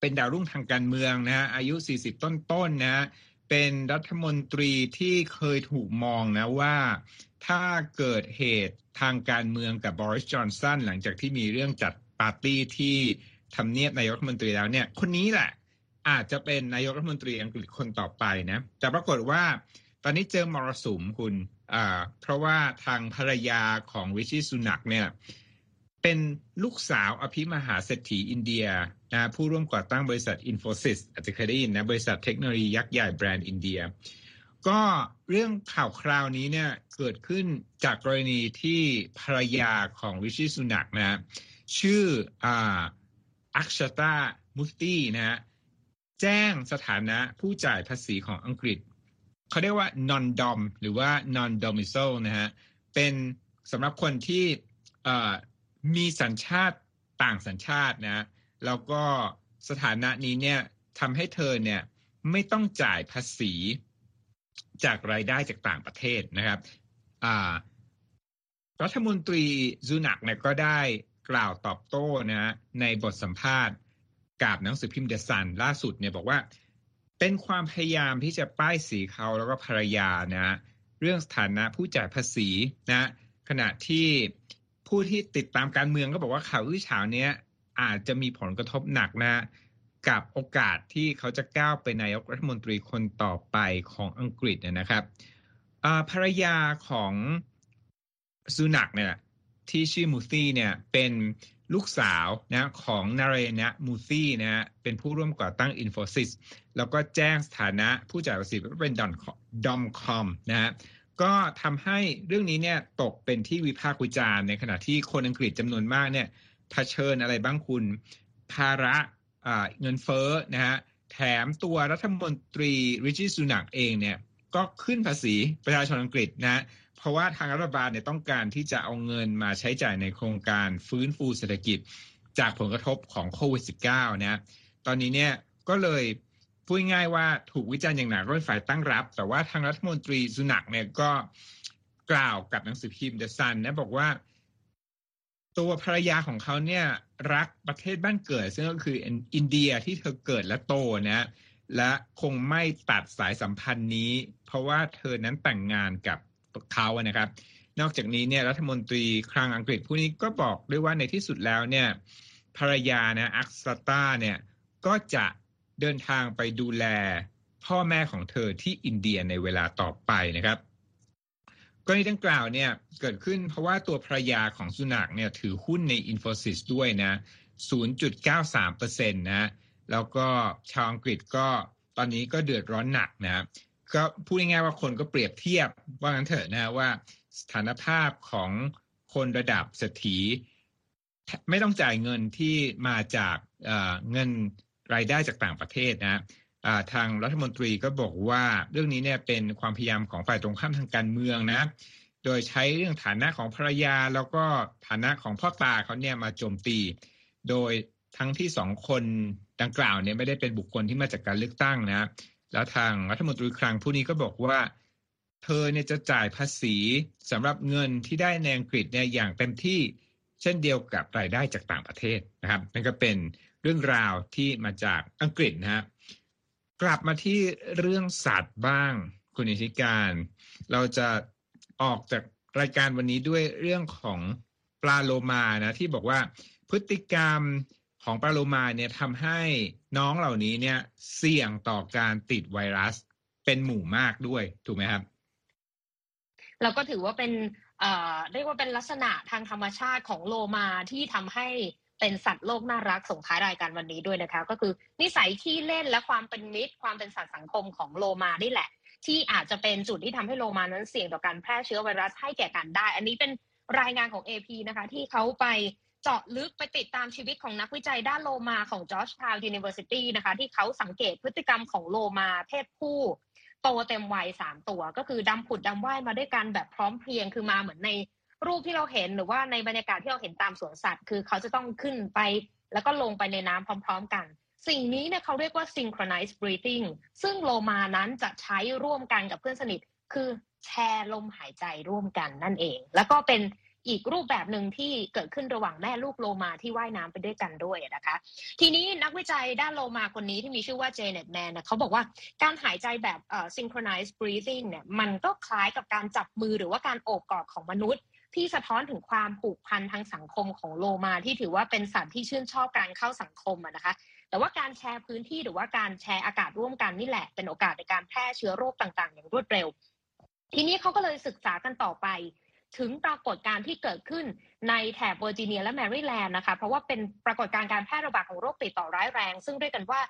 [0.00, 3.06] เป็นดาวรุ่งทางการเมืองนะฮะอายุ 40 ต้นๆนนะ
[3.48, 6.76] เป็นรัฐมนตรีที่เคยถูกมองนะว่า
[7.46, 7.62] ถ้า
[7.96, 12.96] เกิดเหตุทางการเมืองกับบริสจอนสันหลังจากที่มีเรื่องจัดปาร์ตี้ที่
[13.56, 15.50] ทำเนียบนายกรัฐมนตรีแล้วเนี่ย คนนี้แหละ
[16.08, 19.42] อาจจะเป็นนายกรัฐมนตรีอังกฤษคนต่อไปนะ แต่ปรากฏว่า
[20.04, 21.34] ตอนนี้เจอมรสุมคุณ
[21.74, 25.06] อ่าเพราะว่าทางภรรยาของวิชิสุนักเนี่ย
[26.02, 26.18] เป็น
[26.62, 28.66] ลูกสาวอภิมหาเศรษฐีอินเดีย
[29.12, 33.80] นะผู้ร่วมก่อตั้งบริษัท Infosys อาจจะเคยได้ยินนะบริษัทเทคโนโลยียักษ์ใหญ่แบรนด์อินเดีย
[34.68, 34.80] ก็
[35.30, 37.46] เรื่องข่าวคราวนี้เนี่ยเกิดขึ้น
[37.84, 38.80] จากกรณีที่
[39.20, 41.18] ภรรยาของวิชิสุนักนะ
[41.78, 42.04] ชื่อ
[43.56, 44.14] อักชตา
[44.56, 45.38] มุสตีนะ
[46.20, 48.78] แจ้งสถานะผู้จ่ายภาษีของอังกฤษ
[49.50, 52.48] เขาเรียกว่า non dom หรือว่า non domicile นะฮะ
[52.94, 53.14] เป็น
[53.70, 54.44] สำหรับคนที่
[55.96, 56.76] มีสัญชาติ
[57.22, 58.24] ต่างสัญชาตินะ
[58.64, 59.02] แล้วก็
[59.68, 60.60] สถานะนี้เนี่ย
[61.00, 61.82] ทำให้เธอเนี่ย
[62.30, 63.52] ไม่ต้องจ่ายภาษี
[64.84, 66.60] จากรายได้จากต่างประเทศนะครับ
[68.82, 69.44] รัฐมนตรี
[69.88, 70.80] ซูนักเนี่ยก็ได้
[71.30, 73.76] กล่าวตอบโต้นะในบทสัมภาษณ์
[74.42, 76.38] กับหนังสือพิมพ์เดอะซันล่าสุดเนี่ยบอกว่า
[77.18, 80.56] เป็นความพยายามที่จะป้ายสีเขาแล้วก็ภรรยานะ
[81.00, 82.48] เรื่องสถานะผู้จ่ายภาษี
[82.90, 83.08] นะ
[83.48, 84.06] ขณะที่
[84.88, 87.26] ผู้ที่ติดตามการเมืองก็บอกว่าข่าวอื้อฉาวนี้
[87.80, 89.44] อาจจะมีผลกระทบหนักนะ
[90.08, 93.56] กับโอกาสที่เขาจะก้าวเป็นนายกรัฐมนตรีคนต่อไป
[93.92, 95.02] ของอังกฤษนะครับ
[96.10, 96.56] ภรรยา
[96.88, 97.12] ของ
[98.54, 99.14] ซูนักเนี่ย
[99.70, 101.12] ที่ชื่อมูร์ตีเนี่ยเป็น
[101.74, 106.30] ลูกสาวนะของนารายนะมูร์ตีนะเป็นผู้ร่วมก่อตั้ง Infosys
[106.76, 109.12] แล้วก็แจ้งสถานะผู้จ่ายภาษีว่าเป็นดอน
[109.64, 110.70] ดอมคอมนะฮะ
[111.22, 116.26] ก็ทำให้เรื่องนี้เนี่ยตกเป็นที่วิพากษ์วิจารณ์ในขณะที่คนอังกฤษจำนวนมากเนี่ย
[116.70, 117.84] เผชิญอะไรบ้างคุณ
[118.52, 118.96] ภาระ
[119.80, 120.76] เงินเฟ้อนะฮะ
[121.12, 122.72] แถมตัวรัฐมนตรี
[123.04, 124.16] ริชิสุนักเองเนี่ย
[124.54, 126.62] ก็ขึ้นภาษีประชาชนอังกฤษนะ
[126.96, 131.78] เพราะว่าทางรัฐบาลเนี่ยต้องการที่จะเอาเงินมาใช้จ่ายในโครงการฟื้นฟูเศรษฐกิจ
[132.38, 134.38] จากผลกระทบของโควิด -19 นะ
[134.86, 135.32] ตอนนี้เนี่ย
[135.68, 136.04] ก็เลย
[136.66, 141.10] พูดง่ายว่าถูกวิจารณ์อย่างหนักด้วยฝ่ายตั้งรับ แต่ว่าทางรัฐมนตรีสุนักเนี่ยก็
[142.10, 144.08] กล่าวกับหนังสือพิมพ์เดอะซันนะบอกว่า
[145.58, 146.86] ตัวภรรยาของเขาเนี่ย
[147.34, 148.96] รักประเทศบ้านเกิด ซึ่งก็คือ
[149.34, 150.74] อินเดียที่เธอเกิดและโต
[151.10, 151.26] นะ
[151.76, 154.12] และคงไม่ตัดสายสัมพันธ์นี้
[154.46, 156.18] เพราะว่าเธอนั้นแต่งงานกับ
[156.72, 157.28] เขานะครับ
[157.80, 161.88] นอกจากนี้เนี่ยรัฐมนตรีคลังอังกฤษผู้นี้ก็บอกด้วยว่าในที่สุดแล้วเนี่ย
[162.56, 164.36] ภรรยานะอักษตาเนี่ย
[164.86, 165.26] ก็จะ
[165.80, 166.84] เดินทางไปดูแล
[167.64, 170.58] พ่อแม่ของเธอที่อินเดียในเวลาต่อไปนะครับ
[171.84, 177.12] กรณีดังกล่าวเนี่ยเกิดขึ้นเพราะว่าตัวภรรยาของสุนักเนี่ยถือหุ้นใน Infosys ด้วยนะ
[177.90, 179.48] 0.93%นะ
[179.90, 180.26] แล้วก็
[180.72, 181.48] ชาวอังกฤษก็
[181.96, 183.44] ตอนนี้ก็เดือดร้อนหนักนะ
[183.94, 185.68] ก็พูดง่ายๆว่าคนก็เปรียบเทียบ
[186.00, 186.88] ว่างั้นเถอะนะว่า
[187.40, 188.50] สถานภาพของ
[189.14, 190.18] คนระดับเศรษฐี
[191.50, 192.56] ไม่ต้องจ่ายเงินที่
[192.88, 193.36] มาจาก
[194.12, 194.30] เงิน
[194.94, 196.20] รายได้จากต่างประเทศนะ
[196.92, 201.62] ทางรัฐมนตรีก็บอกว่าเรื่องนี้เนี่ยเป็นความพยายามของฝ่ายตรงข้ามทางการเมืองนะ
[202.24, 204.44] โดยใช้เรื่องฐานะของภรรยาแล้วก็
[204.88, 206.78] ฐานะของพ่อตาเขาเนี่ยมาโจมตี
[207.48, 207.72] โดย
[208.18, 209.02] ทั้งที่สองคน
[209.62, 212.08] ดังกล่าวเนี่ยไม่ได้เป็นบุคคลที่มาจากการเลือกตั้งนะ
[212.52, 214.58] แล้วทางรัฐมนตรีคลังผู้นี้ก็บอกว่า
[215.44, 216.76] เธอเนี่ยจะจ่ายภาษี
[217.30, 219.80] สำหรับเงินที่ได้ในอังกฤษเนี่ยอย่างเต็มที่
[220.42, 223.16] เช่นเดียวกับรายได้จากต่างประเทศนะครับนั่นก็เป็น
[223.62, 225.82] เรื่องราวที่มาจากอังกฤษนะฮะ
[226.82, 227.38] กลับมาที่
[227.78, 228.92] เรื่องสัตว์บ้าง
[229.36, 230.12] คุณอิชิการ
[230.72, 231.08] เราจะ
[231.82, 232.22] ออกจาก
[232.60, 234.20] รายการวันนี้ด้วยเรื่องของ
[234.82, 236.20] ปลาโลมานะที่บอกว่า
[236.70, 237.40] พฤติกรรม
[238.06, 239.40] ของปลาโลมาเนี่ยทำให้
[239.98, 240.78] น้องเหล่านี้เนี่ย
[241.16, 242.94] เสี่ยงต่อการติดไวรัส
[243.44, 245.02] เป็นหมู่มากด้วยถูกไหมครับ
[246.62, 247.32] เราก็ถือว่าเป็น
[247.80, 251.48] เอ่อเรียกว่าเป็นลักษณะทางธรรมชาติของโลมาที่ทำให้
[252.00, 258.68] เป็นสัตว์โลกน่ารักส่งท้ายรายการวันนี้ด้วยนะคะ ก็คือนิสัยที่เล่นและความเป็นมิตร ความเป็นสัตว์สังคมของโลมานี่แหละ
[259.06, 263.30] ที่อาจจะเป็นจุดที่ทำให้โลมานั้นเสี่ยงต่อการแพร่เชื้อไวรัสให้แก่กันได้ อันนี้เป็น
[263.80, 265.46] รายงานของ AP นะคะ ที่เขาไป
[266.08, 272.98] เจาะลึกไปติดตามชีวิตของนักวิจัยด้านโลมาของ Georgetown University นะคะ ที่เขาสังเกตพฤติกรรมของโลมาเพศผู้
[273.62, 277.90] โตเต็มวัยสามตัว ก็คือดำผุดดำว่ายมาด้วยกันแบบพร้อมเพรียงคือมาเหมือนใน
[278.46, 282.20] รูปที่เราเห็นหรือว่าในบรรยากาศที่เราเห็นตามสวนสัตว์ คือเขาจะต้องขึ้นไป
[282.72, 284.26] แล้วก็ลงไปในน้ำพร้อม ๆ กัน
[284.68, 286.86] สิ่งนี้เนี่ยเขาเรียกว่า synchronized breathing
[287.22, 289.80] ซึ่งโลมานั้นจะใช้ร่วมกันกับเพื่อนสนิท
[290.12, 290.28] คือ
[290.66, 293.40] แชร์ลมหายใจร่วมกันนั่นเอง แล้วก็เป็น
[293.88, 298.14] อีกรูปแบบหนึ่งที่เกิดขึ้นระหว่างแม่ลูกโลมาที่ว่ายน้ำไปด้วยกันด้วยนะคะ
[298.60, 302.02] ทีนี้นักวิจัยด้านโลมาคนนี้ที่มีชื่อว่าเจเน็ตแมนนะเขาบอกว่า
[302.42, 308.02] การหายใจแบบเอ่อ synchronized breathing เนี่ยมันก็คล้ายกับการจับมือหรือว่าการโอบกอดของมนุษย์
[308.34, 313.94] ที่สะท้อนถึงความผูกพันทางสังคมของโลมาที่ถือว่าเป็นสัตว์ที่ชื่นชอบการเข้าสังคมนะคะ
[314.30, 319.66] แต่ว่าการแชร์พื้นที่หรือว่าการแชร์อากาศร่วมกันนี่แหละ เป็นโอกาสในการแพร่เชื้อโรคต่างๆ อย่างรวดเร็ว
[320.54, 322.06] ทีนี้เขาก็เลยศึกษากันต่อไป
[322.78, 324.24] ถึงปรากฏการณ์ที่เกิดขึ้น
[324.68, 330.00] ในแถบเวอร์จิเนียและแมริแลนด์นะคะ เพราะว่าเป็นปรากฏการณ์การแพร่ระบาดของโรคติดต่อร้ายแรง ซึ่งเรียกกันว่า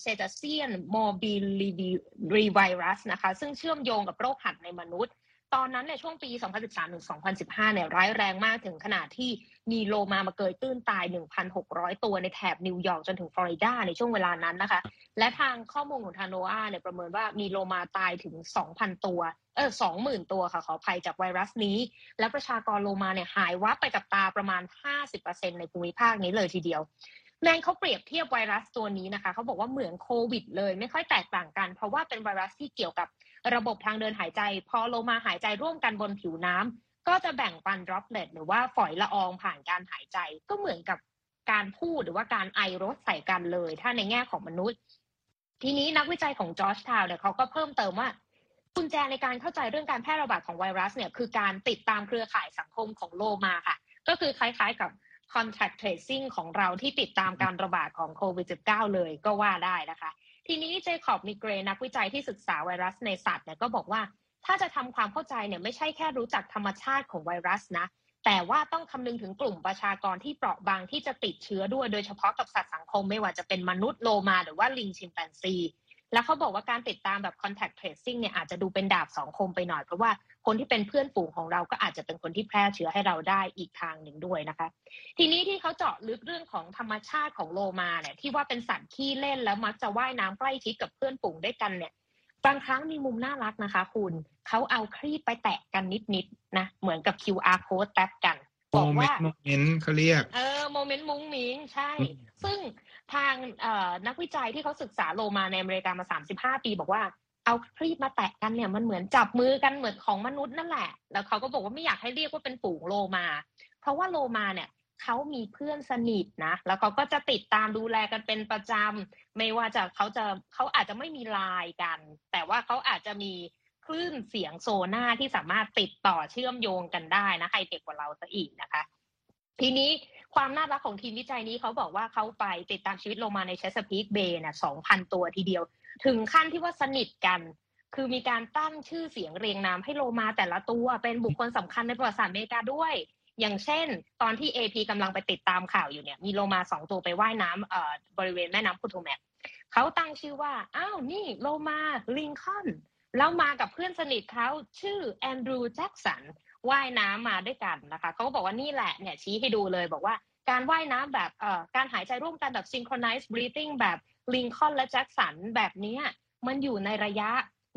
[0.00, 5.14] cetacean morbillivirus นะคะ ซึ่งเชื่อมโยงกับโรคหัดในมนุษย์
[5.54, 6.30] ตอนนั้นในช่วงปี
[6.62, 7.04] 2013ถึง
[7.38, 9.30] 2015 เนี่ยร้ายแรงมากถึงขนาดที่
[9.72, 11.04] มีโลมามาเกยตื้นตาย
[11.54, 14.80] 1,600 ตัวในแถบนิวยอร์กจนถึงฟลอริดาในช่วงเวลานั้นนะคะ
[15.18, 18.34] และทางข้อมูลของทางโนอาเนี่ยประเมินว่ามีโลมาตายถึง
[18.70, 19.20] 2,000 ตัว
[19.56, 21.78] เออ20,000 ตัวค่ะขออภัยจากไวรัสนี้
[22.18, 24.62] และประชากรโลมาเนี่ยหายวับไปกับตาประมาณ
[25.10, 26.82] 50%ในภูมิภาคนี้เลยทีเดียว
[27.42, 33.08] แมนเขาเปรียบเทียบไวรัสตัวนี้นะคะ เขาบอกว่าเหมือนโควิดเลยไม่ค่อยแตกต่างกัน เพราะว่าเป็นไวรัสที่เกี่ยวกับ
[33.54, 40.98] ระบบทางเดินหายใจ พอโลมาหายใจร่วมกันบนผิวน้ำก็จะแบ่งปัน droplet หรือว่าฝอยละอองผ่านการหายใจ ก็เหมือนกับ
[41.50, 44.78] การพูดหรือว่าการไอรดใส่กันเลย ถ้าในแง่ของมนุษย์
[45.62, 48.08] ทีนี้นักวิจัยของจอร์จทาวเนี่ยเขาก็เพิ่มเติมว่า
[48.76, 53.76] กุญแจในการเข้าใจเรื่องการแพร่ระบาดของไวรัสเนี่ยคือการติดตามเครือข่ายสังคมของโลมาค่ะ
[54.08, 54.90] ก็คือคล้ายๆกับ
[55.34, 60.10] contact tracing ของเราที่ติดตามการระบาดของโควิด -19 เลยก็ว่าได้นะคะ
[60.50, 64.00] ทีนี้เจคอบมิเกรนักวิจัยที่ศึกษาไวรัสในสัตว์เนี่ยก็บอกว่า
[64.44, 67.86] ถ้าจะทำความเข้าใจเนี่ยไม่ใช่แค่รู้จักธรรมชาติของไวรัสนะ
[68.24, 75.54] แต่ว่าต้องคำนึงถึงกลุ่มประชากรที่เปราะบางที่จะติดเชื้อด้วยโดยเฉพาะกับสัตว์สังคมไม่ว่าจะเป็นมนุษย์โลมาหรือว่าลิงชิมแปนซี
[76.12, 80.10] แล้วเขาบอกว่าการติดตามแบบ contact tracing เนี่ยอาจจะดูเป็นดาบสองคมไปหน่อยเพราะว่า
[80.50, 84.68] คนที่เป็นเพื่อนฝูงของเราก็อาจจะเป็นคนที่แพร่เชื้อให้เราได้อีกทางหนึ่งด้วยนะคะ
[85.18, 91.92] ทีนี้ที่เขาเจาะลึกเรื่องของธรรมชาติของโลมาเนี่ยที่ว่าเป็นสัตว์ขี้เล่นแล้วมักจะว่ายน้ำใกล้ชิดกับเพื่อนฝูงด้วยกันเนี่ย
[92.46, 94.12] บางครั้งมีมุมน่ารักนะคะ คุณ
[94.48, 95.84] เขาเอาครีบไปแตะกัน
[96.14, 98.36] นิดๆนะเหมือนกับ QR code แตะกัน
[98.72, 101.90] โมเมนต์โมเมนต์เขาเรียกเออโมเมนต์มุ้งมิ้งใช่
[102.44, 102.58] ซึ่ง
[103.14, 103.34] ทาง
[104.06, 106.18] นักวิจัยที่เขาศึกษาโลมาในอเมริกามา
[106.58, 107.02] 35 ปีบอกว่า
[107.48, 113.26] เอาครีบมาแตะกันเนี่ยมันเหมือนจับมือกันเหมือนของมนุษย์นั่นแหละ แล้วเขาก็บอกว่าไม่อยากให้เรียกว่าเป็นฝูงโลมา
[113.80, 114.68] เพราะว่าโลมาเนี่ย
[115.02, 121.98] เขามีเพื่อนสนิทนะ แล้วเขาก็จะติดตามดูแลกันเป็นประจำ ไม่ว่าจะเขาจะเขาอาจจะไม่มีไลน์กัน
[122.32, 123.32] แต่ว่าเขาอาจจะมี
[123.86, 128.82] คลื่นเสียงโซน่าที่สามารถติดต่อเชื่อมโยงกันได้นะใครเด็กกว่าเราซะอีกนะคะ
[129.60, 129.90] ทีนี้
[130.34, 135.62] ความน่ารักของทีมวิจัยนี้เขาบอกว่าเขาไปติดตามชีวิตโลมาในเชสพีกเบย์น่ะสองพันตัวทีเดียว
[136.04, 137.40] ถึงขั้นที่ว่าสนิทกัน
[137.94, 142.94] คือมีการตั้งชื่อเสียงเรียงนามให้โลมาแต่ละตัวเป็นบุคคลสำคัญในประวัติศาสตร์อเมริกาด้วย
[143.40, 143.86] อย่างเช่น
[144.22, 149.18] ตอนที่ AP กำลังไปติดตามข่าวอยู่เนี่ย มีโลมาสองตัวไปว่ายน้ำเอ่อบริเวณแม่น้ำพุโทแมก
[149.72, 151.78] เขาตั้งชื่อว่า อ้าว นี่โลมา
[152.16, 152.66] ลิงคอน
[153.16, 154.48] แล้วมากับเพื่อนสนิทเขา
[154.80, 156.22] ชื่อแอนดรูว์แจ็กสัน
[156.70, 160.14] ว่ายน้ำมาด้วยกันนะคะเขาก็บอกว่านี่แหละเนี่ยชี้ให้ดูเลยบอกว่า
[160.50, 163.98] การว่ายน้ำแบบเอ่อการหายใจร่วมกันแบบ synchronized breathing แบบ
[164.34, 165.98] ลิงคอนและแจ็คสันแบบนี้
[166.46, 167.30] มันอยู่ในระยะ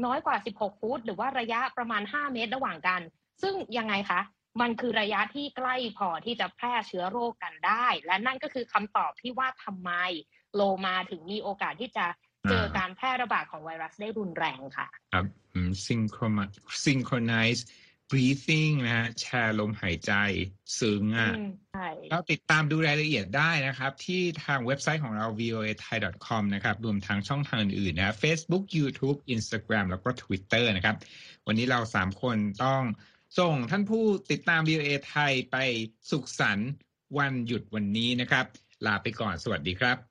[0.06, 3.02] น้อยกว่า 16 ฟุต หรือว่าระยะประมาณ 5 เมตรระหว่างกัน
[3.42, 4.22] ซึ่งยังไงคะ
[4.62, 9.92] มันคือระยะที่ใกล้พอที่จะแพร่เชื้อโรคกันได้ และนั่นก็คือคำตอบที่ว่าทำไม
[10.56, 12.06] โลมาถึงมีโอกาสที่จะ
[12.50, 15.26] เจอการแพร่ระบาดของไวรัสได้รุนแรงค่ะครับ
[16.86, 17.62] synchronize
[18.12, 20.14] breathing นะฮะแชร์ลมหายใจ
[20.80, 21.34] ซึ้งอะ
[22.12, 30.96] เราติดตามดูรายละเอียดได้นะครับ ที่ทางเว็บไซต์ของเรา voa thai com นะครับ รวมทางช่องทางอื่นๆนะ Facebook YouTube Instagram แล้วก็ Twitter นะครับ
[31.48, 32.82] วันนี้เราสามคนต้อง
[33.40, 35.58] ส่งท่านผู้ติดตาม VOA ไทยไป
[36.10, 36.72] สุขสันต์
[37.18, 38.46] วันหยุดวันนี้นะครับ
[38.86, 40.11] ลาไปก่อนสวัสดีครับ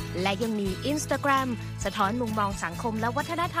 [0.21, 1.47] และยังมี Instagram
[1.83, 3.59] สะท้อนมุมมองสังคมและวัฒนธรรม